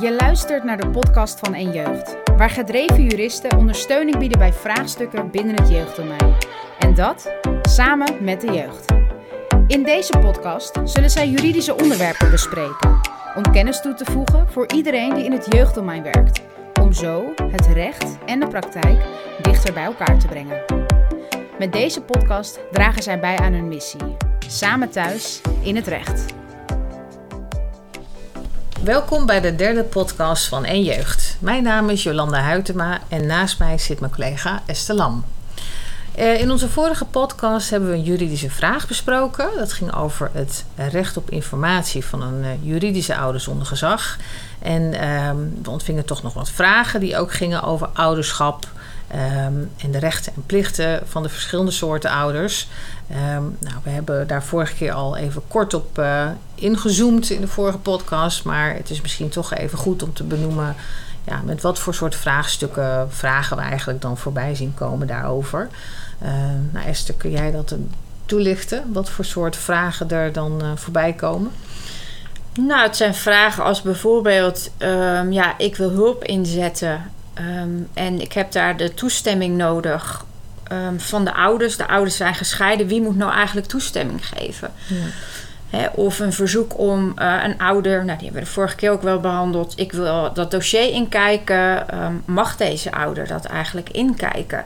Je 0.00 0.16
luistert 0.20 0.64
naar 0.64 0.76
de 0.76 0.90
podcast 0.90 1.38
van 1.38 1.54
En 1.54 1.72
Jeugd, 1.72 2.16
waar 2.36 2.50
gedreven 2.50 3.02
juristen 3.02 3.56
ondersteuning 3.56 4.18
bieden 4.18 4.38
bij 4.38 4.52
vraagstukken 4.52 5.30
binnen 5.30 5.56
het 5.56 5.68
jeugddomein. 5.68 6.34
En 6.78 6.94
dat 6.94 7.32
samen 7.62 8.24
met 8.24 8.40
de 8.40 8.52
jeugd. 8.52 8.92
In 9.66 9.82
deze 9.82 10.18
podcast 10.18 10.80
zullen 10.84 11.10
zij 11.10 11.28
juridische 11.28 11.76
onderwerpen 11.76 12.30
bespreken, 12.30 13.00
om 13.34 13.52
kennis 13.52 13.80
toe 13.80 13.94
te 13.94 14.04
voegen 14.04 14.48
voor 14.48 14.72
iedereen 14.72 15.14
die 15.14 15.24
in 15.24 15.32
het 15.32 15.46
jeugddomein 15.48 16.02
werkt, 16.02 16.42
om 16.80 16.92
zo 16.92 17.32
het 17.50 17.66
recht 17.66 18.18
en 18.26 18.40
de 18.40 18.46
praktijk 18.46 19.02
dichter 19.42 19.74
bij 19.74 19.84
elkaar 19.84 20.18
te 20.18 20.26
brengen. 20.26 20.64
Met 21.58 21.72
deze 21.72 22.02
podcast 22.02 22.60
dragen 22.70 23.02
zij 23.02 23.20
bij 23.20 23.38
aan 23.38 23.52
hun 23.52 23.68
missie, 23.68 24.16
samen 24.48 24.90
thuis 24.90 25.40
in 25.62 25.76
het 25.76 25.86
recht. 25.86 26.24
Welkom 28.88 29.26
bij 29.26 29.40
de 29.40 29.54
derde 29.54 29.84
podcast 29.84 30.46
van 30.46 30.64
En 30.64 30.82
Jeugd. 30.82 31.36
Mijn 31.40 31.62
naam 31.62 31.90
is 31.90 32.02
Jolanda 32.02 32.42
Huytema 32.42 33.00
en 33.08 33.26
naast 33.26 33.58
mij 33.58 33.78
zit 33.78 34.00
mijn 34.00 34.12
collega 34.12 34.62
Esther 34.66 34.94
Lam. 34.94 35.24
Eh, 36.14 36.40
in 36.40 36.50
onze 36.50 36.68
vorige 36.68 37.04
podcast 37.04 37.70
hebben 37.70 37.90
we 37.90 37.94
een 37.94 38.02
juridische 38.02 38.50
vraag 38.50 38.88
besproken. 38.88 39.48
Dat 39.56 39.72
ging 39.72 39.94
over 39.94 40.30
het 40.32 40.64
recht 40.76 41.16
op 41.16 41.30
informatie 41.30 42.04
van 42.04 42.22
een 42.22 42.44
eh, 42.44 42.50
juridische 42.60 43.16
ouder 43.16 43.40
zonder 43.40 43.66
gezag. 43.66 44.16
En 44.58 44.92
ehm, 44.92 45.36
we 45.62 45.70
ontvingen 45.70 46.04
toch 46.04 46.22
nog 46.22 46.34
wat 46.34 46.50
vragen 46.50 47.00
die 47.00 47.16
ook 47.16 47.32
gingen 47.32 47.62
over 47.62 47.88
ouderschap, 47.92 48.66
Ehm, 49.08 49.54
en 49.76 49.90
de 49.90 49.98
rechten 49.98 50.32
en 50.34 50.42
plichten 50.46 51.00
van 51.04 51.22
de 51.22 51.28
verschillende 51.28 51.70
soorten 51.70 52.10
ouders. 52.10 52.68
Ehm, 53.10 53.42
nou, 53.58 53.74
we 53.82 53.90
hebben 53.90 54.26
daar 54.26 54.42
vorige 54.42 54.74
keer 54.74 54.92
al 54.92 55.16
even 55.16 55.42
kort 55.48 55.74
op 55.74 55.98
uh, 55.98 56.28
ingezoomd 56.54 57.30
in 57.30 57.40
de 57.40 57.48
vorige 57.48 57.78
podcast. 57.78 58.44
Maar 58.44 58.74
het 58.74 58.90
is 58.90 59.00
misschien 59.00 59.28
toch 59.28 59.54
even 59.54 59.78
goed 59.78 60.02
om 60.02 60.12
te 60.12 60.24
benoemen. 60.24 60.74
Ja, 61.24 61.40
met 61.44 61.62
wat 61.62 61.78
voor 61.78 61.94
soort 61.94 62.14
vraagstukken 62.14 63.12
vragen 63.12 63.56
we 63.56 63.62
eigenlijk 63.62 64.00
dan 64.00 64.18
voorbij 64.18 64.54
zien 64.54 64.74
komen 64.74 65.06
daarover. 65.06 65.68
Uh, 66.22 66.30
nou, 66.72 66.86
Esther, 66.86 67.14
kun 67.14 67.30
jij 67.30 67.50
dat 67.50 67.74
toelichten? 68.26 68.92
Wat 68.92 69.10
voor 69.10 69.24
soort 69.24 69.56
vragen 69.56 70.10
er 70.10 70.32
dan 70.32 70.60
uh, 70.64 70.70
voorbij 70.74 71.12
komen? 71.12 71.50
Nou, 72.60 72.82
het 72.82 72.96
zijn 72.96 73.14
vragen 73.14 73.64
als 73.64 73.82
bijvoorbeeld: 73.82 74.70
ja, 75.30 75.58
ik 75.58 75.76
wil 75.76 75.90
hulp 75.90 76.24
inzetten 76.24 77.02
Ehm, 77.38 77.68
en 77.94 78.20
ik 78.20 78.32
heb 78.32 78.52
daar 78.52 78.76
de 78.76 78.94
toestemming 78.94 79.56
nodig 79.56 80.24
um, 80.72 81.00
van 81.00 81.24
de 81.24 81.34
ouders. 81.34 81.76
De 81.76 81.88
ouders 81.88 82.16
zijn 82.16 82.34
gescheiden. 82.34 82.86
Wie 82.86 83.02
moet 83.02 83.16
nou 83.16 83.32
eigenlijk 83.32 83.66
toestemming 83.66 84.26
geven? 84.26 84.72
Ja. 85.70 85.90
of 85.94 86.18
een 86.18 86.32
verzoek 86.32 86.78
om 86.78 87.14
uh, 87.18 87.40
een 87.44 87.58
ouder, 87.58 88.04
nou, 88.04 88.18
die 88.18 88.24
hebben 88.26 88.42
we 88.42 88.48
de 88.48 88.54
vorige 88.54 88.76
keer 88.76 88.90
ook 88.90 89.02
wel 89.02 89.20
behandeld. 89.20 89.72
Ik 89.76 89.92
wil 89.92 90.32
dat 90.32 90.50
dossier 90.50 90.92
inkijken. 90.92 91.94
Um, 92.04 92.22
mag 92.24 92.56
deze 92.56 92.92
ouder 92.92 93.26
dat 93.26 93.44
eigenlijk 93.44 93.90
inkijken? 93.90 94.64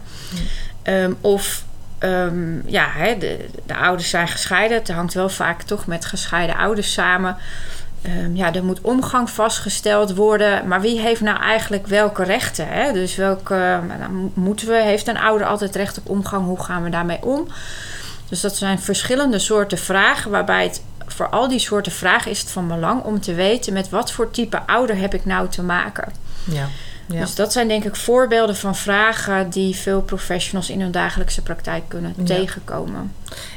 Ja. 0.84 1.08
of 1.20 1.64
ja, 2.66 3.14
de, 3.18 3.48
de 3.66 3.76
ouders 3.76 4.10
zijn 4.10 4.28
gescheiden. 4.28 4.78
Het 4.78 4.90
hangt 4.90 5.14
wel 5.14 5.28
vaak 5.28 5.62
toch 5.62 5.86
met 5.86 6.04
gescheiden 6.04 6.56
ouders 6.56 6.92
samen. 6.92 7.36
Um, 8.06 8.36
ja, 8.36 8.54
er 8.54 8.64
moet 8.64 8.80
omgang 8.80 9.30
vastgesteld 9.30 10.14
worden. 10.14 10.68
Maar 10.68 10.80
wie 10.80 11.00
heeft 11.00 11.20
nou 11.20 11.40
eigenlijk 11.40 11.86
welke 11.86 12.22
rechten? 12.22 12.68
Hè? 12.68 12.92
Dus 12.92 13.16
welke 13.16 13.80
nou, 13.98 14.30
moeten 14.34 14.68
we, 14.68 14.82
heeft 14.82 15.08
een 15.08 15.18
ouder 15.18 15.46
altijd 15.46 15.76
recht 15.76 15.98
op 15.98 16.08
omgang? 16.08 16.44
Hoe 16.44 16.62
gaan 16.62 16.82
we 16.82 16.90
daarmee 16.90 17.22
om? 17.22 17.48
Dus 18.28 18.40
dat 18.40 18.56
zijn 18.56 18.78
verschillende 18.78 19.38
soorten 19.38 19.78
vragen, 19.78 20.30
waarbij 20.30 20.62
het 20.62 20.82
voor 21.06 21.28
al 21.28 21.48
die 21.48 21.58
soorten 21.58 21.92
vragen 21.92 22.30
is 22.30 22.40
het 22.40 22.50
van 22.50 22.68
belang 22.68 23.02
om 23.02 23.20
te 23.20 23.34
weten 23.34 23.72
met 23.72 23.88
wat 23.88 24.12
voor 24.12 24.30
type 24.30 24.66
ouder 24.66 24.96
heb 24.96 25.14
ik 25.14 25.24
nou 25.24 25.48
te 25.48 25.62
maken. 25.62 26.12
Ja. 26.44 26.68
Ja. 27.06 27.20
Dus 27.20 27.34
dat 27.34 27.52
zijn 27.52 27.68
denk 27.68 27.84
ik 27.84 27.96
voorbeelden 27.96 28.56
van 28.56 28.76
vragen 28.76 29.50
die 29.50 29.76
veel 29.76 30.02
professionals 30.02 30.70
in 30.70 30.80
hun 30.80 30.90
dagelijkse 30.90 31.42
praktijk 31.42 31.82
kunnen 31.88 32.14
tegenkomen. 32.24 33.12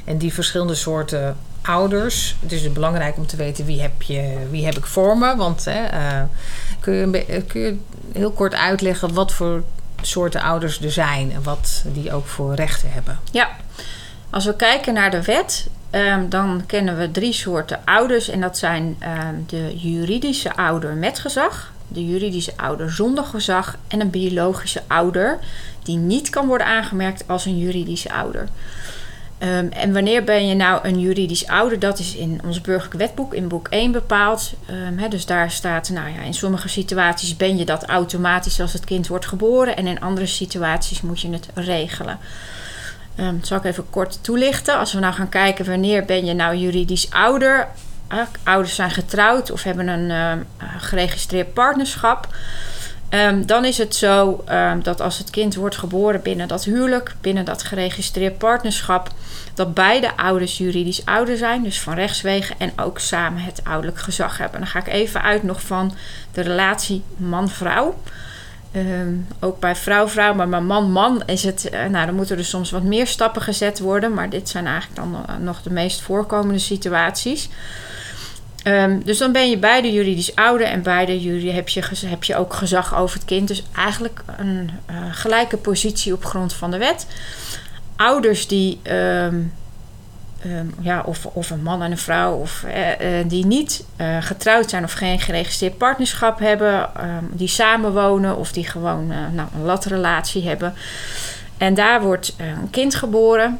En 0.06 0.18
die 0.18 0.34
verschillende 0.34 0.76
soorten 0.76 1.38
ouders. 1.66 2.36
Het 2.40 2.52
is 2.52 2.62
dus 2.62 2.72
belangrijk 2.72 3.18
om 3.18 3.28
te 3.28 3.36
weten 3.36 3.66
wie 3.66 3.82
heb, 3.82 4.02
je, 4.02 4.48
wie 4.50 4.66
heb 4.66 4.78
ik 4.78 4.86
voor 4.86 5.18
me. 5.18 5.36
Want 5.36 5.66
hè, 5.66 5.94
uh, 5.94 6.22
kun, 6.80 7.12
je, 7.12 7.44
kun 7.48 7.62
je 7.62 7.78
heel 8.14 8.32
kort 8.32 8.54
uitleggen 8.54 9.14
wat 9.14 9.34
voor 9.34 9.64
soorten 10.02 10.42
ouders 10.42 10.82
er 10.82 10.92
zijn 10.92 11.32
en 11.32 11.44
wat 11.44 11.84
die 11.94 12.14
ook 12.14 12.26
voor 12.26 12.56
rechten 12.56 12.92
hebben? 12.92 13.20
Ja, 13.32 13.50
als 14.30 14.46
we 14.46 14.56
kijken 14.56 14.94
naar 14.94 15.12
de 15.12 15.24
wet, 15.24 15.68
um, 15.92 16.30
dan 16.30 16.64
kennen 16.66 16.98
we 16.98 17.12
drie 17.12 17.34
soorten 17.34 17.80
ouders. 17.86 18.30
En 18.30 18.42
dat 18.42 18.58
zijn 18.58 18.98
um, 19.04 19.44
de 19.48 19.78
juridische 19.78 20.56
ouder 20.56 20.94
met 20.94 21.20
gezag, 21.20 21.72
de 21.88 22.06
juridische 22.06 22.54
ouder 22.56 22.92
zonder 22.92 23.24
gezag 23.24 23.78
en 23.88 24.02
een 24.02 24.10
biologische 24.10 24.82
ouder 24.88 25.40
die 25.84 25.98
niet 25.98 26.30
kan 26.30 26.48
worden 26.48 26.68
aangemerkt 26.68 27.24
als 27.28 27.46
een 27.46 27.58
juridische 27.58 28.14
ouder. 28.14 28.48
Um, 29.46 29.72
en 29.72 29.94
wanneer 29.94 30.24
ben 30.24 30.48
je 30.48 30.56
nou 30.56 30.88
een 30.88 31.00
juridisch 31.00 31.48
ouder? 31.48 31.80
Dat 31.80 32.00
is 32.00 32.16
in 32.16 32.42
ons 32.46 32.62
burgerlijk 32.62 33.00
wetboek 33.00 33.34
in 33.34 33.48
boek 33.48 33.68
1 33.68 33.92
bepaald. 33.92 34.54
He, 34.96 35.08
dus 35.08 35.26
daar 35.26 35.52
staat, 35.52 35.90
nou 35.90 36.10
ja, 36.10 36.22
in 36.22 36.34
sommige 36.34 36.68
situaties 36.68 37.38
ben 37.38 37.58
je 37.58 37.66
dat 37.66 37.86
automatisch 37.86 38.60
als 38.60 38.74
het 38.74 38.86
kind 38.86 39.08
wordt 39.08 39.26
geboren. 39.26 39.78
En 39.78 39.88
in 39.88 40.02
andere 40.02 40.26
situaties 40.26 41.02
moet 41.02 41.22
je 41.22 41.32
het 41.32 41.48
regelen. 41.54 42.20
Dat 43.16 43.48
zal 43.48 43.58
ik 43.58 43.64
even 43.64 43.90
kort 43.90 44.24
toelichten. 44.24 44.78
Als 44.78 44.94
we 44.94 45.00
nou 45.00 45.14
gaan 45.14 45.30
kijken 45.30 45.66
wanneer 45.66 46.06
ben 46.06 46.26
je 46.26 46.34
nou 46.34 46.56
juridisch 46.56 47.12
ouder. 47.12 47.68
Ouders 48.44 48.76
zijn 48.76 48.92
getrouwd 48.92 49.52
of 49.52 49.64
hebben 49.64 49.88
een 49.88 50.46
geregistreerd 50.80 51.54
partnerschap. 51.54 52.28
Um, 53.10 53.46
dan 53.46 53.66
is 53.66 53.78
het 53.78 53.96
zo 53.96 54.44
um, 54.50 54.84
dat 54.84 55.02
als 55.02 55.18
het 55.18 55.30
kind 55.30 55.56
wordt 55.56 55.78
geboren 55.78 56.22
binnen 56.22 56.48
dat 56.48 56.64
huwelijk, 56.64 57.16
binnen 57.22 57.46
dat 57.46 57.64
geregistreerd 57.64 58.38
partnerschap, 58.38 59.10
dat 59.54 59.74
beide 59.74 60.18
ouders 60.18 60.58
juridisch 60.58 61.06
ouder 61.06 61.38
zijn, 61.38 61.64
dus 61.64 61.80
van 61.80 61.94
rechtswegen 61.94 62.56
en 62.60 62.72
ook 62.76 63.00
samen 63.00 63.42
het 63.42 63.62
ouderlijk 63.64 64.00
gezag 64.00 64.38
hebben. 64.38 64.60
Dan 64.60 64.70
ga 64.70 64.80
ik 64.80 64.88
even 64.88 65.22
uit 65.22 65.44
nog 65.44 65.62
van 65.62 65.94
de 66.32 66.42
relatie 66.42 67.04
man-vrouw. 67.18 67.96
Um, 68.76 69.28
ook 69.40 69.60
bij 69.60 69.76
vrouw-vrouw, 69.76 70.34
maar 70.34 70.50
bij 70.50 70.62
man-man 70.62 71.24
is 71.26 71.44
het. 71.44 71.70
Uh, 71.74 71.86
nou, 71.86 72.06
dan 72.06 72.16
moeten 72.16 72.38
er 72.38 72.46
soms 72.46 72.72
wat 72.72 72.84
meer 72.84 73.08
stappen 73.08 73.42
gezet 73.42 73.80
worden. 73.80 74.14
Maar 74.14 74.30
dit 74.30 74.50
zijn 74.50 74.68
eigenlijk 74.68 74.96
dan 74.96 75.26
uh, 75.30 75.36
nog 75.38 75.62
de 75.62 75.72
meest 75.72 76.02
voorkomende 76.02 76.60
situaties. 76.60 77.50
Um, 78.68 79.04
dus 79.04 79.18
dan 79.18 79.32
ben 79.32 79.50
je 79.50 79.58
beide 79.58 79.92
juridisch 79.92 80.36
ouder 80.36 80.68
en 80.68 80.82
beide 80.82 81.22
jullie 81.22 81.52
heb 81.52 81.70
je, 81.70 81.84
heb 82.06 82.24
je 82.24 82.36
ook 82.36 82.54
gezag 82.54 82.96
over 82.96 83.16
het 83.16 83.26
kind. 83.26 83.48
Dus 83.48 83.64
eigenlijk 83.76 84.24
een 84.38 84.70
uh, 84.90 84.96
gelijke 85.12 85.58
positie 85.58 86.14
op 86.14 86.26
grond 86.26 86.54
van 86.54 86.72
de 86.72 86.78
wet. 86.78 87.08
Ouders 87.96 88.48
die, 88.48 88.80
um, 88.84 89.54
um, 90.46 90.74
ja, 90.82 91.04
of, 91.06 91.26
of 91.26 91.50
een 91.50 91.64
man 91.64 91.82
en 91.84 91.92
een 91.92 91.98
vrouw, 91.98 92.36
of 92.36 92.64
uh, 92.66 93.20
uh, 93.20 93.30
die 93.30 93.46
niet 93.46 93.86
getrouwd 94.20 94.70
zijn 94.70 94.84
of 94.84 94.94
geen 94.94 95.20
geregistreerd 95.20 95.78
partnerschap 95.78 96.40
hebben, 96.40 96.90
die 97.32 97.48
samenwonen 97.48 98.38
of 98.38 98.52
die 98.52 98.68
gewoon 98.68 99.08
nou, 99.08 99.48
een 99.56 99.66
latrelatie 99.66 100.48
hebben. 100.48 100.74
En 101.58 101.74
daar 101.74 102.02
wordt 102.02 102.36
een 102.38 102.70
kind 102.70 102.96
geboren. 102.96 103.60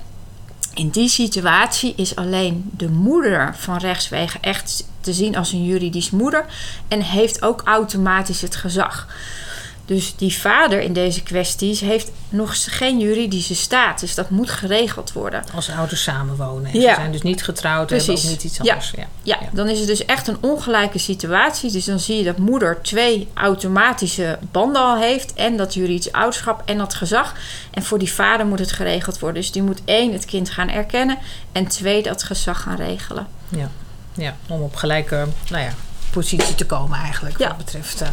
In 0.76 0.90
die 0.90 1.10
situatie 1.10 1.94
is 1.96 2.16
alleen 2.16 2.72
de 2.78 2.90
moeder 2.90 3.56
van 3.58 3.78
rechtswegen 3.78 4.42
echt 4.42 4.86
te 5.02 5.14
zien 5.14 5.36
als 5.36 5.52
een 5.52 5.66
juridisch 5.66 6.10
moeder 6.10 6.46
en 6.88 7.02
heeft 7.02 7.42
ook 7.42 7.62
automatisch 7.66 8.42
het 8.42 8.56
gezag. 8.56 9.08
Dus 9.86 10.16
die 10.16 10.34
vader 10.34 10.82
in 10.82 10.94
deze 10.94 11.24
kwesties 11.24 11.80
heeft 11.80 12.12
nog 12.30 12.78
geen 12.78 13.00
juridische 13.00 13.56
status. 13.56 14.16
Dat 14.16 14.30
moet 14.30 14.50
geregeld 14.50 15.14
worden. 15.14 15.44
Als 15.56 15.70
ouders 15.70 16.04
samenwonen. 16.04 16.80
Ja. 16.80 16.90
Ze 16.90 17.00
zijn 17.00 17.12
dus 17.12 17.22
niet 17.22 17.44
getrouwd 17.44 17.92
en 17.92 17.98
hebben 17.98 18.18
ook 18.18 18.24
niet 18.24 18.44
iets 18.44 18.60
anders. 18.60 18.92
Ja. 18.96 19.08
Ja. 19.24 19.38
ja. 19.42 19.50
dan 19.52 19.70
is 19.70 19.80
het 19.80 19.88
dus 19.88 20.06
echt 20.06 20.28
een 20.28 20.38
ongelijke 20.42 20.98
situatie. 20.98 21.72
Dus 21.72 21.86
dan 21.86 22.00
zie 22.00 22.18
je 22.18 22.24
dat 22.24 22.38
moeder 22.38 22.82
twee 22.82 23.28
automatische 23.34 24.40
banden 24.52 24.82
al 24.82 24.98
heeft. 24.98 25.34
En 25.34 25.58
dat 25.58 25.74
juridisch 25.74 26.12
ouderschap 26.12 26.62
en 26.66 26.78
dat 26.78 26.94
gezag. 26.94 27.36
En 27.72 27.84
voor 27.84 28.00
die 28.00 28.14
vader 28.14 28.46
moet 28.46 28.60
het 28.60 28.72
geregeld 28.72 29.20
worden. 29.20 29.42
Dus 29.42 29.52
die 29.52 29.64
moet 29.64 29.82
één 29.86 30.14
het 30.14 30.26
kind 30.26 30.50
gaan 30.50 30.70
erkennen. 30.70 31.18
En 31.52 31.68
twee 31.68 32.04
dat 32.04 32.24
gezag 32.24 32.62
gaan 32.62 32.76
regelen. 32.76 33.28
Ja, 33.50 33.70
ja 34.14 34.36
om 34.48 34.62
op 34.62 34.76
gelijke 34.76 35.28
nou 35.50 35.64
ja, 35.64 35.74
positie 36.12 36.56
te 36.56 36.66
komen 36.66 37.00
eigenlijk. 37.00 37.38
Wat 37.38 37.58
betreft... 37.58 38.02
Uh, 38.02 38.08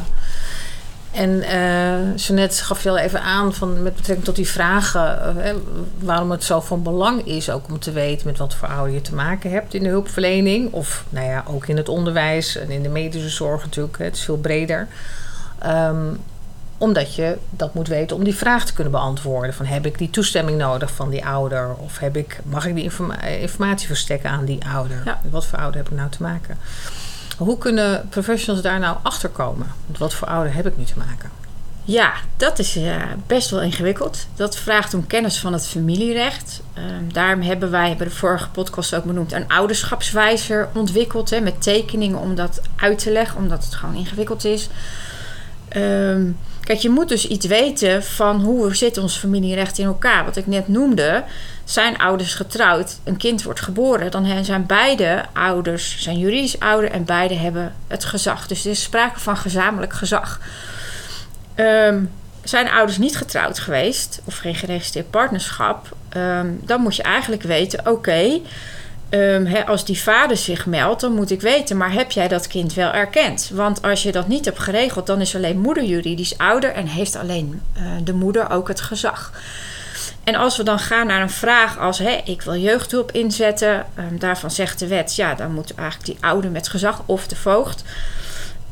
en 1.12 1.31
uh, 1.31 2.17
Jeanette 2.17 2.64
gaf 2.64 2.82
je 2.82 2.91
al 2.91 2.99
even 2.99 3.23
aan 3.23 3.55
van, 3.55 3.82
met 3.82 3.94
betrekking 3.94 4.26
tot 4.26 4.37
die 4.37 4.49
vragen, 4.49 5.37
uh, 5.37 5.55
waarom 5.99 6.31
het 6.31 6.44
zo 6.44 6.61
van 6.61 6.82
belang 6.82 7.26
is 7.26 7.50
ook 7.50 7.69
om 7.69 7.79
te 7.79 7.93
weten 7.93 8.26
met 8.26 8.38
wat 8.38 8.55
voor 8.55 8.69
ouder 8.69 8.94
je 8.94 9.00
te 9.00 9.14
maken 9.14 9.50
hebt 9.50 9.75
in 9.75 9.82
de 9.82 9.88
hulpverlening. 9.88 10.73
Of 10.73 11.05
nou 11.09 11.26
ja, 11.26 11.44
ook 11.47 11.67
in 11.67 11.76
het 11.76 11.88
onderwijs 11.88 12.56
en 12.56 12.70
in 12.70 12.82
de 12.82 12.88
medische 12.88 13.29
zorg 13.29 13.62
natuurlijk. 13.64 13.99
Het 13.99 14.17
is 14.17 14.25
veel 14.25 14.38
breder. 14.38 14.88
Um, 15.67 16.20
omdat 16.82 17.15
je 17.15 17.38
dat 17.50 17.75
moet 17.75 17.88
weten 17.88 18.17
om 18.17 18.25
die 18.25 18.35
vraag 18.35 18.65
te 18.65 18.73
kunnen 18.73 18.93
beantwoorden. 18.93 19.55
Van 19.55 19.67
heb 19.67 19.87
ik 19.87 19.99
die 19.99 20.11
toestemming 20.11 20.58
nodig 20.58 20.91
van 20.91 21.11
die 21.11 21.25
ouder? 21.25 21.75
Of 21.75 21.99
heb 21.99 22.17
ik, 22.17 22.41
mag 22.44 22.67
ik 22.67 22.75
die 22.75 22.85
informa 22.85 23.20
informatie 23.20 23.87
verstrekken 23.87 24.31
aan 24.31 24.44
die 24.44 24.67
ouder? 24.67 25.03
Ja. 25.05 25.20
Wat 25.31 25.47
voor 25.47 25.58
ouder 25.58 25.76
heb 25.76 25.91
ik 25.91 25.97
nou 25.97 26.11
te 26.11 26.23
maken? 26.23 26.58
Hoe 27.38 27.58
kunnen 27.58 28.08
professionals 28.08 28.62
daar 28.62 28.79
nou 28.79 28.96
achter 29.02 29.29
komen? 29.29 29.67
Want 29.87 29.99
wat 29.99 30.14
voor 30.14 30.29
ouder 30.29 30.55
heb 30.55 30.67
ik 30.67 30.76
nu 30.76 30.84
te 30.84 30.93
maken? 30.96 31.31
Ja, 31.84 32.12
dat 32.37 32.58
is 32.58 32.76
uh, 32.76 33.02
best 33.26 33.50
wel 33.50 33.61
ingewikkeld. 33.61 34.26
Dat 34.34 34.56
vraagt 34.56 34.94
om 34.94 35.06
kennis 35.06 35.38
van 35.38 35.52
het 35.52 35.67
familierecht. 35.67 36.62
Uh, 36.79 36.84
daarom 37.12 37.43
hebben 37.43 37.70
wij 37.70 37.96
bij 37.96 38.06
de 38.06 38.12
vorige 38.12 38.49
podcast 38.49 38.94
ook 38.94 39.05
benoemd 39.05 39.32
een 39.32 39.49
ouderschapswijzer 39.49 40.69
ontwikkeld. 40.75 41.31
Hè, 41.31 41.40
met 41.40 41.62
tekeningen 41.62 42.19
om 42.19 42.34
dat 42.34 42.61
uit 42.76 42.99
te 42.99 43.11
leggen, 43.11 43.38
omdat 43.38 43.64
het 43.64 43.75
gewoon 43.75 43.94
ingewikkeld 43.94 44.44
is. 44.44 44.69
Um, 45.76 46.38
kijk, 46.61 46.79
je 46.79 46.90
moet 46.90 47.08
dus 47.08 47.26
iets 47.26 47.46
weten 47.46 48.05
van 48.05 48.40
hoe 48.40 48.75
zit 48.75 48.99
ons 48.99 49.17
familierecht 49.17 49.79
in 49.79 49.87
elkaar. 49.87 50.25
Wat 50.25 50.37
ik 50.37 50.46
net 50.46 50.69
noemde, 50.69 51.25
zijn 51.73 51.99
ouders 51.99 52.35
getrouwd, 52.35 52.99
een 53.05 53.17
kind 53.17 53.43
wordt 53.43 53.61
geboren, 53.61 54.11
dan 54.11 54.45
zijn 54.45 54.67
beide 54.67 55.25
ouders 55.33 55.97
zijn 55.99 56.19
juridisch 56.19 56.61
ouder 56.61 56.91
en 56.91 57.05
beide 57.05 57.35
hebben 57.35 57.75
het 57.87 58.05
gezag. 58.05 58.47
Dus 58.47 58.65
er 58.65 58.71
is 58.71 58.83
sprake 58.83 59.21
van 59.21 59.37
gezamenlijk 59.37 59.93
gezag. 59.93 60.41
Um, 61.57 62.11
zijn 62.43 62.71
ouders 62.71 62.99
niet 62.99 63.17
getrouwd 63.17 63.59
geweest 63.59 64.21
of 64.25 64.37
geen 64.37 64.55
geregistreerd 64.55 65.11
partnerschap, 65.11 65.97
um, 66.17 66.61
dan 66.65 66.81
moet 66.81 66.97
je 66.97 67.03
eigenlijk 67.03 67.43
weten: 67.43 67.91
oké, 67.91 68.41
um, 69.11 69.57
als 69.67 69.85
die 69.85 69.99
vader 69.99 70.37
zich 70.37 70.67
meldt, 70.67 71.01
dan 71.01 71.13
moet 71.13 71.31
ik 71.31 71.41
weten, 71.41 71.77
maar 71.77 71.93
heb 71.93 72.11
jij 72.11 72.29
dat 72.29 72.47
kind 72.47 72.75
wel 72.75 72.93
erkend? 72.93 73.51
Want 73.55 73.83
als 73.83 74.03
je 74.03 74.13
dat 74.13 74.29
niet 74.29 74.45
hebt 74.45 74.59
geregeld, 74.59 75.07
dan 75.07 75.21
is 75.21 75.37
alleen 75.37 75.61
moeder 75.61 75.85
juridisch 75.85 76.39
ouder 76.39 76.73
en 76.73 76.87
heeft 76.87 77.17
alleen 77.17 77.63
uh, 77.77 77.83
de 78.05 78.15
moeder 78.15 78.51
ook 78.51 78.69
het 78.69 78.81
gezag. 78.81 79.33
En 80.25 80.35
als 80.35 80.57
we 80.57 80.63
dan 80.63 80.79
gaan 80.79 81.07
naar 81.07 81.23
een 81.23 81.31
vraag 81.31 81.79
als: 81.79 81.99
hé, 81.99 82.21
ik 82.25 82.43
wil 82.43 82.57
jeugdhulp 82.57 83.13
inzetten, 83.13 83.87
daarvan 84.19 84.51
zegt 84.51 84.79
de 84.79 84.87
wet, 84.87 85.17
ja, 85.17 85.35
dan 85.35 85.53
moet 85.53 85.75
eigenlijk 85.75 86.07
die 86.07 86.17
ouder 86.21 86.51
met 86.51 86.69
gezag 86.69 87.03
of 87.07 87.27
de 87.27 87.37
voogd 87.37 87.85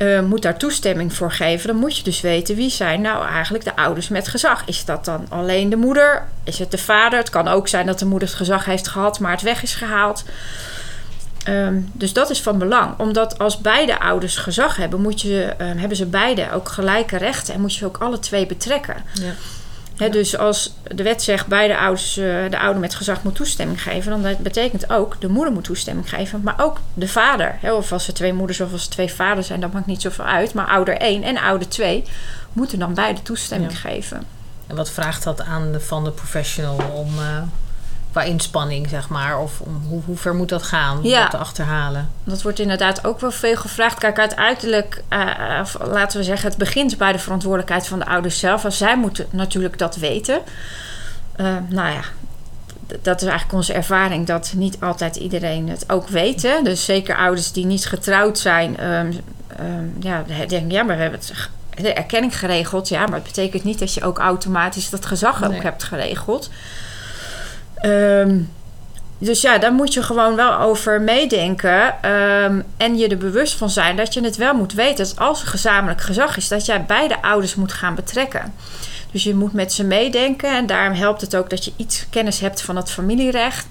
uh, 0.03 0.21
moet 0.21 0.43
daar 0.43 0.57
toestemming 0.57 1.15
voor 1.15 1.33
geven, 1.33 1.67
dan 1.67 1.77
moet 1.77 1.97
je 1.97 2.03
dus 2.03 2.21
weten 2.21 2.57
wie 2.57 2.71
zijn 2.71 3.01
nou 3.01 3.27
eigenlijk 3.27 3.65
de 3.65 3.77
ouders 3.77 4.09
met 4.09 4.29
gezag. 4.29 4.63
Is 4.67 4.85
dat 4.85 5.05
dan 5.05 5.27
alleen 5.29 5.71
de 5.71 5.77
moeder? 5.77 6.25
Is 6.45 6.59
het 6.59 6.71
de 6.71 6.79
vader? 6.79 7.19
Het 7.19 7.31
kan 7.31 7.49
ook 7.49 7.69
zijn 7.69 7.87
dat 7.87 7.99
de 7.99 8.05
moeder 8.05 8.29
het 8.29 8.37
gezag 8.37 8.65
heeft 8.65 8.89
gehad, 8.89 9.19
maar 9.19 9.33
het 9.33 9.43
weg 9.43 9.63
is 9.63 9.75
gehaald. 9.75 10.25
Um, 11.49 11.91
dus 11.93 12.13
dat 12.13 12.31
is 12.31 12.43
van 12.43 12.59
belang. 12.59 12.99
Omdat 12.99 13.39
als 13.39 13.59
beide 13.59 14.01
ouders 14.01 14.37
gezag 14.37 14.77
hebben, 14.77 15.01
moet 15.01 15.21
je, 15.21 15.55
um, 15.61 15.79
hebben 15.79 15.97
ze 15.97 16.07
beide 16.07 16.53
ook 16.53 16.69
gelijke 16.69 17.17
rechten 17.17 17.55
en 17.55 17.61
moet 17.61 17.73
je 17.73 17.79
ze 17.79 17.87
ook 17.87 17.99
alle 17.99 18.19
twee 18.19 18.47
betrekken. 18.47 18.97
Ja 19.13 19.33
dus 20.09 20.37
als 20.37 20.75
de 20.95 21.03
wet 21.03 21.23
zegt 21.23 21.47
beide 21.47 21.79
ouders, 21.79 22.19
uh, 22.19 22.51
de 22.51 22.59
ouder 22.59 22.81
met 22.81 22.95
gezag 22.95 23.23
moet 23.23 23.35
toestemming 23.35 23.83
geven, 23.83 24.23
dan 24.23 24.37
betekent 24.39 24.91
ook 24.91 25.21
de 25.21 25.29
moeder 25.29 25.53
moet 25.53 25.65
toestemming 25.65 26.09
geven, 26.09 26.41
maar 26.43 26.55
ook 26.61 26.79
de 26.95 27.09
vader. 27.09 27.59
of 27.63 27.93
als 27.93 28.07
er 28.07 28.15
twee 28.15 28.33
moeders 28.33 28.61
of 28.61 28.73
als 28.73 28.85
er 28.85 28.91
twee 28.91 29.13
vaders 29.13 29.47
zijn, 29.47 29.61
dat 29.61 29.73
maakt 29.73 29.87
niet 29.87 30.03
zoveel 30.03 30.25
uit. 30.25 30.55
Maar 30.55 30.67
ouder 30.67 30.97
1 30.97 31.23
en 31.23 31.39
ouder 31.39 31.69
2 31.69 32.05
moeten 32.53 32.79
dan 32.79 32.95
beide 32.95 33.23
toestemming 33.23 33.81
geven. 33.81 34.23
En 34.67 34.77
wat 34.77 34.91
vraagt 34.91 35.25
dat 35.25 35.43
aan 35.43 35.73
de, 35.73 35.81
van 35.81 36.05
de 36.05 36.11
professional 36.11 36.79
om 36.95 37.19
uh, 37.19 37.43
qua 38.11 38.23
inspanning, 38.23 38.89
zeg 38.89 39.09
maar? 39.09 39.41
Of 39.41 39.61
om, 39.61 39.83
hoe, 39.89 40.03
hoe 40.05 40.17
ver 40.17 40.35
moet 40.35 40.49
dat 40.49 40.63
gaan 40.63 40.97
om 40.97 41.11
dat 41.11 41.31
te 41.31 41.37
achterhalen? 41.37 42.11
Dat 42.25 42.43
wordt 42.43 42.59
inderdaad 42.59 43.07
ook 43.07 43.21
wel 43.21 43.31
veel 43.31 43.57
gevraagd. 43.57 43.99
Kijk, 43.99 44.19
uiteindelijk, 44.19 45.03
uh, 45.13 45.65
laten 45.81 46.19
we 46.19 46.25
zeggen, 46.25 46.49
het 46.49 46.59
begint 46.59 46.99
bij 46.99 47.13
de 47.13 47.19
verantwoordelijkheid 47.19 47.87
van 47.87 47.99
de 47.99 48.07
ouders 48.07 48.39
zelf. 48.39 48.65
Als 48.65 48.79
zij 48.79 48.97
moeten 48.97 49.27
natuurlijk 49.31 49.79
dat 49.79 49.97
weten. 49.97 50.41
Uh, 51.37 51.47
nou 51.69 51.91
ja, 51.91 52.03
dat 53.03 53.21
is 53.21 53.29
eigenlijk 53.29 53.53
onze 53.53 53.73
ervaring 53.73 54.27
dat 54.27 54.53
niet 54.57 54.81
altijd 54.81 55.17
iedereen 55.17 55.69
het 55.69 55.85
ook 55.87 56.09
weet. 56.09 56.43
Hè? 56.43 56.63
Dus 56.63 56.85
zeker 56.85 57.17
ouders 57.17 57.53
die 57.53 57.67
niet 57.67 57.87
getrouwd 57.87 58.39
zijn, 58.39 58.85
um, 58.85 59.21
um, 59.61 59.97
ja, 60.01 60.25
denken 60.47 60.71
ja, 60.71 60.83
maar 60.83 60.97
we 60.97 61.03
hebben 61.03 61.21
het 61.21 61.49
de 61.83 61.93
erkenning 61.93 62.39
geregeld. 62.39 62.89
Ja, 62.89 63.07
maar 63.07 63.15
het 63.15 63.25
betekent 63.25 63.65
niet 63.65 63.79
dat 63.79 63.95
je 63.95 64.05
ook 64.05 64.19
automatisch 64.19 64.91
dat 64.91 65.07
gezag 65.07 65.41
nee. 65.41 65.57
ook 65.57 65.63
hebt 65.63 65.85
geregeld. 65.85 66.51
Um, 67.83 68.51
dus 69.19 69.41
ja, 69.41 69.59
daar 69.59 69.73
moet 69.73 69.95
je 69.95 70.03
gewoon 70.03 70.37
wel 70.37 70.59
over 70.59 71.01
meedenken. 71.01 71.95
Um, 72.11 72.65
en 72.77 72.99
je 72.99 73.09
er 73.09 73.17
bewust 73.17 73.55
van 73.55 73.71
zijn 73.71 73.97
dat 73.97 74.15
je 74.15 74.25
het 74.25 74.37
wel 74.37 74.55
moet 74.55 74.73
weten. 74.73 75.05
Dat 75.05 75.19
als 75.19 75.43
er 75.43 75.49
gezamenlijk 75.49 76.01
gezag 76.01 76.37
is, 76.37 76.49
dat 76.49 76.67
jij 76.67 76.85
beide 76.85 77.23
ouders 77.23 77.55
moet 77.55 77.73
gaan 77.73 77.95
betrekken. 77.95 78.55
Dus 79.13 79.23
je 79.23 79.35
moet 79.35 79.53
met 79.53 79.73
ze 79.73 79.85
meedenken. 79.85 80.57
En 80.57 80.67
daarom 80.67 80.97
helpt 80.97 81.21
het 81.21 81.37
ook 81.37 81.51
dat 81.51 81.65
je 81.65 81.73
iets 81.77 82.07
kennis 82.11 82.41
hebt 82.41 82.63
van 82.63 82.77
het 82.77 82.91
familierecht. 82.91 83.67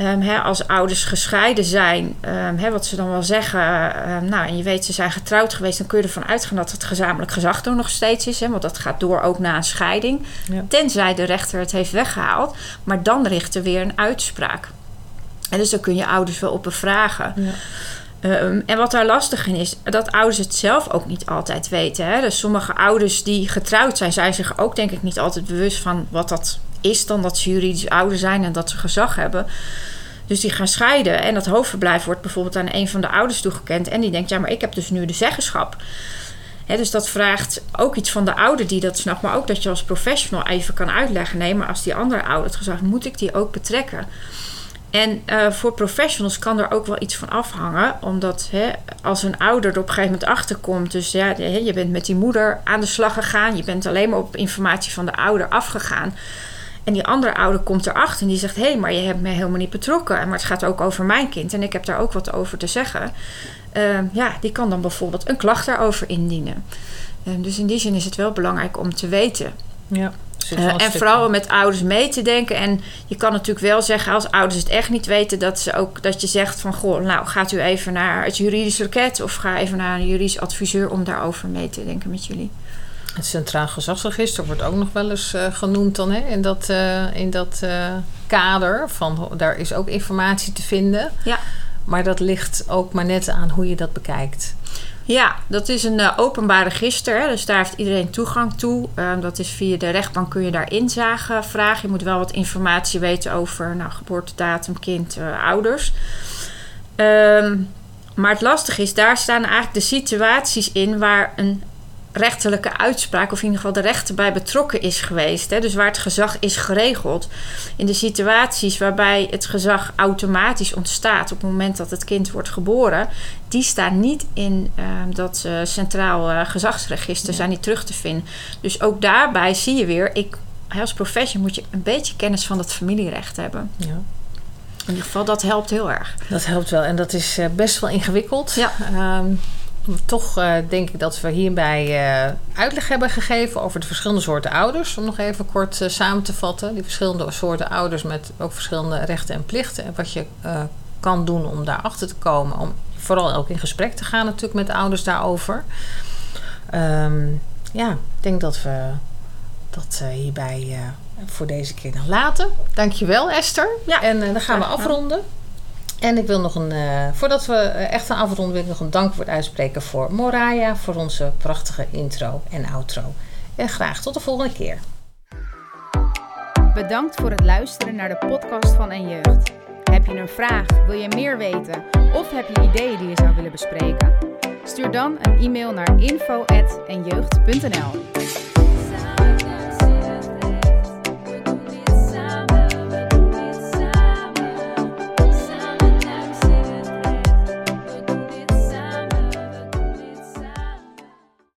Um, 0.00 0.28
als 0.28 0.66
ouders 0.66 1.04
gescheiden 1.04 1.64
zijn, 1.64 2.16
um, 2.20 2.70
wat 2.70 2.86
ze 2.86 2.96
dan 2.96 3.10
wel 3.10 3.22
zeggen, 3.22 3.60
um, 4.10 4.24
nou, 4.24 4.48
en 4.48 4.56
je 4.56 4.62
weet 4.62 4.84
ze 4.84 4.92
zijn 4.92 5.10
getrouwd 5.10 5.54
geweest, 5.54 5.78
dan 5.78 5.86
kun 5.86 5.98
je 5.98 6.04
ervan 6.04 6.26
uitgaan 6.26 6.56
dat 6.56 6.70
het 6.70 6.84
gezamenlijk 6.84 7.32
gezag 7.32 7.64
er 7.64 7.74
nog 7.74 7.90
steeds 7.90 8.26
is, 8.26 8.40
want 8.40 8.62
dat 8.62 8.78
gaat 8.78 9.00
door 9.00 9.20
ook 9.20 9.38
na 9.38 9.56
een 9.56 9.64
scheiding. 9.64 10.26
Ja. 10.52 10.64
Tenzij 10.68 11.14
de 11.14 11.24
rechter 11.24 11.58
het 11.60 11.72
heeft 11.72 11.90
weggehaald, 11.90 12.56
maar 12.84 13.02
dan 13.02 13.26
richt 13.26 13.54
er 13.54 13.62
weer 13.62 13.80
een 13.80 13.98
uitspraak. 13.98 14.68
En 15.50 15.58
dus 15.58 15.70
daar 15.70 15.80
kun 15.80 15.96
je 15.96 16.06
ouders 16.06 16.38
wel 16.38 16.52
op 16.52 16.62
bevragen. 16.62 17.34
Ja. 18.20 18.36
en 18.66 18.76
wat 18.76 18.90
daar 18.90 19.06
lastig 19.06 19.46
in 19.46 19.54
is, 19.54 19.76
dat 19.84 20.12
ouders 20.12 20.38
het 20.38 20.54
zelf 20.54 20.90
ook 20.90 21.06
niet 21.06 21.26
altijd 21.26 21.68
weten. 21.68 22.06
Hè? 22.06 22.20
Dus 22.20 22.38
sommige 22.38 22.74
ouders 22.74 23.22
die 23.22 23.48
getrouwd 23.48 23.98
zijn, 23.98 24.12
zijn 24.12 24.34
zich 24.34 24.58
ook 24.58 24.76
denk 24.76 24.90
ik 24.90 25.02
niet 25.02 25.18
altijd 25.18 25.46
bewust 25.46 25.78
van 25.78 26.06
wat 26.10 26.28
dat 26.28 26.58
is 26.80 27.06
dan 27.06 27.22
dat 27.22 27.38
ze 27.38 27.50
juridisch 27.50 27.88
ouder 27.88 28.18
zijn 28.18 28.44
en 28.44 28.52
dat 28.52 28.70
ze 28.70 28.76
gezag 28.76 29.16
hebben. 29.16 29.46
Dus 30.26 30.40
die 30.40 30.50
gaan 30.50 30.68
scheiden 30.68 31.22
en 31.22 31.34
dat 31.34 31.46
hoofdverblijf 31.46 32.04
wordt 32.04 32.20
bijvoorbeeld 32.20 32.56
aan 32.56 32.68
een 32.72 32.88
van 32.88 33.00
de 33.00 33.08
ouders 33.08 33.40
toegekend. 33.40 33.88
En 33.88 34.00
die 34.00 34.10
denkt, 34.10 34.28
ja, 34.28 34.38
maar 34.38 34.50
ik 34.50 34.60
heb 34.60 34.74
dus 34.74 34.90
nu 34.90 35.04
de 35.04 35.12
zeggenschap. 35.12 35.76
dus 36.66 36.90
dat 36.90 37.08
vraagt 37.08 37.62
ook 37.76 37.96
iets 37.96 38.10
van 38.10 38.24
de 38.24 38.36
ouder 38.36 38.66
die 38.66 38.80
dat 38.80 38.98
snapt, 38.98 39.22
maar 39.22 39.36
ook 39.36 39.46
dat 39.46 39.62
je 39.62 39.68
als 39.68 39.82
professional 39.82 40.46
even 40.46 40.74
kan 40.74 40.90
uitleggen: 40.90 41.38
nee, 41.38 41.54
maar 41.54 41.68
als 41.68 41.82
die 41.82 41.94
andere 41.94 42.22
ouder 42.24 42.44
het 42.44 42.56
gezag 42.56 42.80
moet 42.80 43.04
ik 43.04 43.18
die 43.18 43.34
ook 43.34 43.52
betrekken. 43.52 44.06
En 44.90 45.22
uh, 45.26 45.50
voor 45.50 45.72
professionals 45.72 46.38
kan 46.38 46.58
er 46.58 46.70
ook 46.70 46.86
wel 46.86 47.02
iets 47.02 47.16
van 47.16 47.28
afhangen, 47.28 47.96
omdat 48.00 48.50
als 49.02 49.22
een 49.22 49.38
ouder 49.38 49.72
er 49.72 49.78
op 49.78 49.88
een 49.88 49.94
gegeven 49.94 50.12
moment 50.12 50.30
achterkomt, 50.30 50.92
dus 50.92 51.12
ja, 51.12 51.34
je 51.38 51.72
bent 51.74 51.90
met 51.90 52.06
die 52.06 52.14
moeder 52.14 52.60
aan 52.64 52.80
de 52.80 52.86
slag 52.86 53.14
gegaan, 53.14 53.56
je 53.56 53.64
bent 53.64 53.86
alleen 53.86 54.10
maar 54.10 54.18
op 54.18 54.36
informatie 54.36 54.92
van 54.92 55.06
de 55.06 55.16
ouder 55.16 55.48
afgegaan. 55.48 56.14
En 56.90 56.96
die 56.96 57.06
andere 57.06 57.34
ouder 57.34 57.60
komt 57.60 57.86
erachter 57.86 58.22
en 58.22 58.28
die 58.28 58.38
zegt: 58.38 58.56
Hé, 58.56 58.62
hey, 58.62 58.76
maar 58.76 58.92
je 58.92 59.00
hebt 59.00 59.20
mij 59.20 59.32
helemaal 59.32 59.58
niet 59.58 59.70
betrokken. 59.70 60.16
Maar 60.16 60.38
het 60.38 60.46
gaat 60.46 60.64
ook 60.64 60.80
over 60.80 61.04
mijn 61.04 61.28
kind 61.28 61.52
en 61.52 61.62
ik 61.62 61.72
heb 61.72 61.84
daar 61.84 61.98
ook 61.98 62.12
wat 62.12 62.32
over 62.32 62.58
te 62.58 62.66
zeggen. 62.66 63.12
Uh, 63.76 63.98
ja, 64.12 64.36
die 64.40 64.52
kan 64.52 64.70
dan 64.70 64.80
bijvoorbeeld 64.80 65.28
een 65.28 65.36
klacht 65.36 65.66
daarover 65.66 66.08
indienen. 66.08 66.64
Uh, 67.24 67.34
dus 67.38 67.58
in 67.58 67.66
die 67.66 67.78
zin 67.78 67.94
is 67.94 68.04
het 68.04 68.16
wel 68.16 68.32
belangrijk 68.32 68.78
om 68.78 68.94
te 68.94 69.08
weten. 69.08 69.52
Ja. 69.86 70.12
Uh, 70.52 70.82
en 70.82 70.92
vooral 70.92 71.30
met 71.30 71.48
ouders 71.48 71.82
mee 71.82 72.08
te 72.08 72.22
denken. 72.22 72.56
En 72.56 72.80
je 73.06 73.16
kan 73.16 73.32
natuurlijk 73.32 73.66
wel 73.66 73.82
zeggen, 73.82 74.12
als 74.12 74.30
ouders 74.30 74.60
het 74.60 74.68
echt 74.68 74.90
niet 74.90 75.06
weten, 75.06 75.38
dat, 75.38 75.58
ze 75.58 75.72
ook, 75.72 76.02
dat 76.02 76.20
je 76.20 76.26
zegt 76.26 76.60
van 76.60 76.74
goh, 76.74 77.00
nou 77.02 77.26
gaat 77.26 77.52
u 77.52 77.60
even 77.60 77.92
naar 77.92 78.24
het 78.24 78.36
juridisch 78.36 78.78
loket 78.78 79.20
of 79.20 79.34
ga 79.34 79.58
even 79.58 79.76
naar 79.76 79.98
een 79.98 80.06
juridisch 80.06 80.40
adviseur 80.40 80.90
om 80.90 81.04
daarover 81.04 81.48
mee 81.48 81.70
te 81.70 81.84
denken 81.84 82.10
met 82.10 82.26
jullie. 82.26 82.50
Het 83.14 83.26
Centraal 83.26 83.68
Gezagsregister 83.68 84.46
wordt 84.46 84.62
ook 84.62 84.74
nog 84.74 84.92
wel 84.92 85.10
eens 85.10 85.34
uh, 85.34 85.54
genoemd 85.54 85.96
dan, 85.96 86.12
hè, 86.12 86.28
in 86.28 86.42
dat, 86.42 86.66
uh, 86.70 87.16
in 87.16 87.30
dat 87.30 87.60
uh, 87.64 87.86
kader. 88.26 88.90
Van, 88.90 89.30
daar 89.36 89.56
is 89.56 89.72
ook 89.72 89.88
informatie 89.88 90.52
te 90.52 90.62
vinden. 90.62 91.10
Ja. 91.24 91.38
Maar 91.84 92.04
dat 92.04 92.20
ligt 92.20 92.64
ook 92.68 92.92
maar 92.92 93.04
net 93.04 93.28
aan 93.28 93.50
hoe 93.50 93.68
je 93.68 93.76
dat 93.76 93.92
bekijkt. 93.92 94.54
Ja, 95.04 95.34
dat 95.46 95.68
is 95.68 95.84
een 95.84 96.16
openbaar 96.16 96.62
register. 96.62 97.20
Hè, 97.20 97.28
dus 97.28 97.44
daar 97.44 97.56
heeft 97.56 97.74
iedereen 97.76 98.10
toegang 98.10 98.54
toe. 98.54 98.88
Ehm, 98.94 99.20
dat 99.20 99.38
is 99.38 99.48
via 99.48 99.76
de 99.76 99.90
rechtbank 99.90 100.30
kun 100.30 100.42
je 100.42 100.50
daar 100.50 100.72
inzage 100.72 101.40
vragen. 101.42 101.82
Je 101.82 101.88
moet 101.88 102.02
wel 102.02 102.18
wat 102.18 102.32
informatie 102.32 103.00
weten 103.00 103.32
over 103.32 103.76
nou, 103.76 103.90
geboortedatum, 103.90 104.78
kind, 104.78 105.18
ouders. 105.44 105.92
Um, 106.96 107.68
maar 108.14 108.30
het 108.30 108.40
lastige 108.40 108.82
is, 108.82 108.94
daar 108.94 109.16
staan 109.16 109.42
eigenlijk 109.42 109.74
de 109.74 109.80
situaties 109.80 110.72
in 110.72 110.98
waar 110.98 111.32
een 111.36 111.62
rechterlijke 112.12 112.76
uitspraak, 112.76 113.32
of 113.32 113.38
in 113.38 113.44
ieder 113.44 113.60
geval 113.60 113.82
de 113.82 113.88
rechter 113.88 114.14
bij 114.14 114.32
betrokken 114.32 114.80
is 114.80 115.00
geweest. 115.00 115.50
Hè? 115.50 115.60
Dus 115.60 115.74
waar 115.74 115.86
het 115.86 115.98
gezag 115.98 116.36
is 116.40 116.56
geregeld. 116.56 117.28
In 117.76 117.86
de 117.86 117.92
situaties 117.92 118.78
waarbij 118.78 119.28
het 119.30 119.46
gezag 119.46 119.92
automatisch 119.96 120.74
ontstaat 120.74 121.32
op 121.32 121.40
het 121.40 121.50
moment 121.50 121.76
dat 121.76 121.90
het 121.90 122.04
kind 122.04 122.30
wordt 122.30 122.48
geboren, 122.48 123.08
die 123.48 123.62
staan 123.62 124.00
niet 124.00 124.26
in 124.32 124.72
uh, 124.78 124.84
dat 125.14 125.42
uh, 125.46 125.58
centraal 125.62 126.30
uh, 126.30 126.40
gezagsregister, 126.44 127.34
zijn 127.34 127.48
niet 127.48 127.62
terug 127.62 127.84
te 127.84 127.92
vinden. 127.92 128.24
Dus 128.60 128.80
ook 128.80 129.00
daarbij 129.00 129.54
zie 129.54 129.76
je 129.76 129.86
weer, 129.86 130.16
ik, 130.16 130.36
als 130.80 130.92
professional 130.92 131.46
moet 131.46 131.54
je 131.54 131.62
een 131.70 131.82
beetje 131.82 132.16
kennis 132.16 132.46
van 132.46 132.56
dat 132.56 132.72
familierecht 132.72 133.36
hebben. 133.36 133.70
Ja. 133.76 133.86
In 133.86 134.96
ieder 134.96 135.04
geval, 135.04 135.24
dat 135.24 135.42
helpt 135.42 135.70
heel 135.70 135.90
erg. 135.90 136.14
Dat 136.28 136.46
helpt 136.46 136.70
wel 136.70 136.82
en 136.82 136.96
dat 136.96 137.12
is 137.12 137.38
best 137.54 137.80
wel 137.80 137.90
ingewikkeld. 137.90 138.54
Ja. 138.54 138.72
Um, 139.18 139.40
toch 140.04 140.38
uh, 140.38 140.54
denk 140.68 140.90
ik 140.90 140.98
dat 140.98 141.20
we 141.20 141.30
hierbij 141.30 141.86
uh, 141.86 142.32
uitleg 142.52 142.88
hebben 142.88 143.10
gegeven 143.10 143.62
over 143.62 143.80
de 143.80 143.86
verschillende 143.86 144.22
soorten 144.22 144.50
ouders. 144.50 144.96
Om 144.96 145.04
nog 145.04 145.18
even 145.18 145.46
kort 145.46 145.80
uh, 145.80 145.88
samen 145.88 146.22
te 146.22 146.32
vatten. 146.32 146.74
Die 146.74 146.82
verschillende 146.82 147.30
soorten 147.30 147.70
ouders 147.70 148.02
met 148.02 148.30
ook 148.38 148.52
verschillende 148.52 148.98
rechten 148.98 149.34
en 149.34 149.44
plichten. 149.44 149.84
En 149.84 149.92
wat 149.96 150.12
je 150.12 150.24
kan 151.00 151.24
doen 151.24 151.46
om 151.46 151.64
daarachter 151.64 152.08
te 152.08 152.14
komen. 152.14 152.58
Om 152.58 152.74
vooral 152.96 153.34
ook 153.34 153.48
in 153.48 153.58
gesprek 153.58 153.94
te 153.96 154.04
gaan 154.04 154.24
natuurlijk 154.24 154.54
met 154.54 154.66
de 154.66 154.74
ouders 154.74 155.04
daarover. 155.04 155.64
Ehm, 156.70 157.26
ja, 157.72 157.90
ik 157.90 158.20
denk 158.20 158.40
dat 158.40 158.62
we 158.62 158.90
dat 159.70 160.02
hierbij 160.12 160.78
voor 161.26 161.46
deze 161.46 161.74
keer 161.74 161.92
dan 161.92 162.08
laten. 162.08 162.48
Dankjewel 162.74 163.30
Esther. 163.30 163.68
Ja, 163.86 164.02
en 164.02 164.20
dan 164.20 164.40
gaan 164.40 164.58
we 164.58 164.64
afronden. 164.64 165.20
En 166.00 166.18
ik 166.18 166.26
wil 166.26 166.40
nog 166.40 166.54
een, 166.54 166.72
voordat 167.14 167.46
we 167.46 167.54
echt 167.54 168.06
gaan 168.06 168.18
afronden, 168.18 168.54
wil 168.54 168.62
ik 168.62 168.68
nog 168.68 168.80
een 168.80 168.90
dankwoord 168.90 169.28
uitspreken 169.28 169.82
voor 169.82 170.12
Moraya 170.12 170.76
voor 170.76 170.94
onze 170.94 171.32
prachtige 171.38 171.86
intro 171.90 172.42
en 172.50 172.66
outro. 172.66 173.02
En 173.56 173.68
graag 173.68 174.02
tot 174.02 174.14
de 174.14 174.20
volgende 174.20 174.52
keer. 174.52 174.78
Bedankt 176.74 177.14
voor 177.14 177.30
het 177.30 177.44
luisteren 177.44 177.94
naar 177.94 178.08
de 178.08 178.26
podcast 178.26 178.74
van 178.74 178.90
En 178.90 179.08
Jeugd. 179.08 179.52
Heb 179.90 180.06
je 180.06 180.16
een 180.16 180.28
vraag, 180.28 180.66
wil 180.86 180.98
je 180.98 181.08
meer 181.08 181.38
weten 181.38 181.84
of 182.14 182.30
heb 182.30 182.48
je 182.48 182.62
ideeën 182.62 182.98
die 182.98 183.08
je 183.08 183.16
zou 183.16 183.34
willen 183.34 183.50
bespreken? 183.50 184.14
Stuur 184.64 184.90
dan 184.90 185.18
een 185.22 185.38
e-mail 185.38 185.72
naar 185.72 186.00
info.enjeugd.nl 186.00 188.00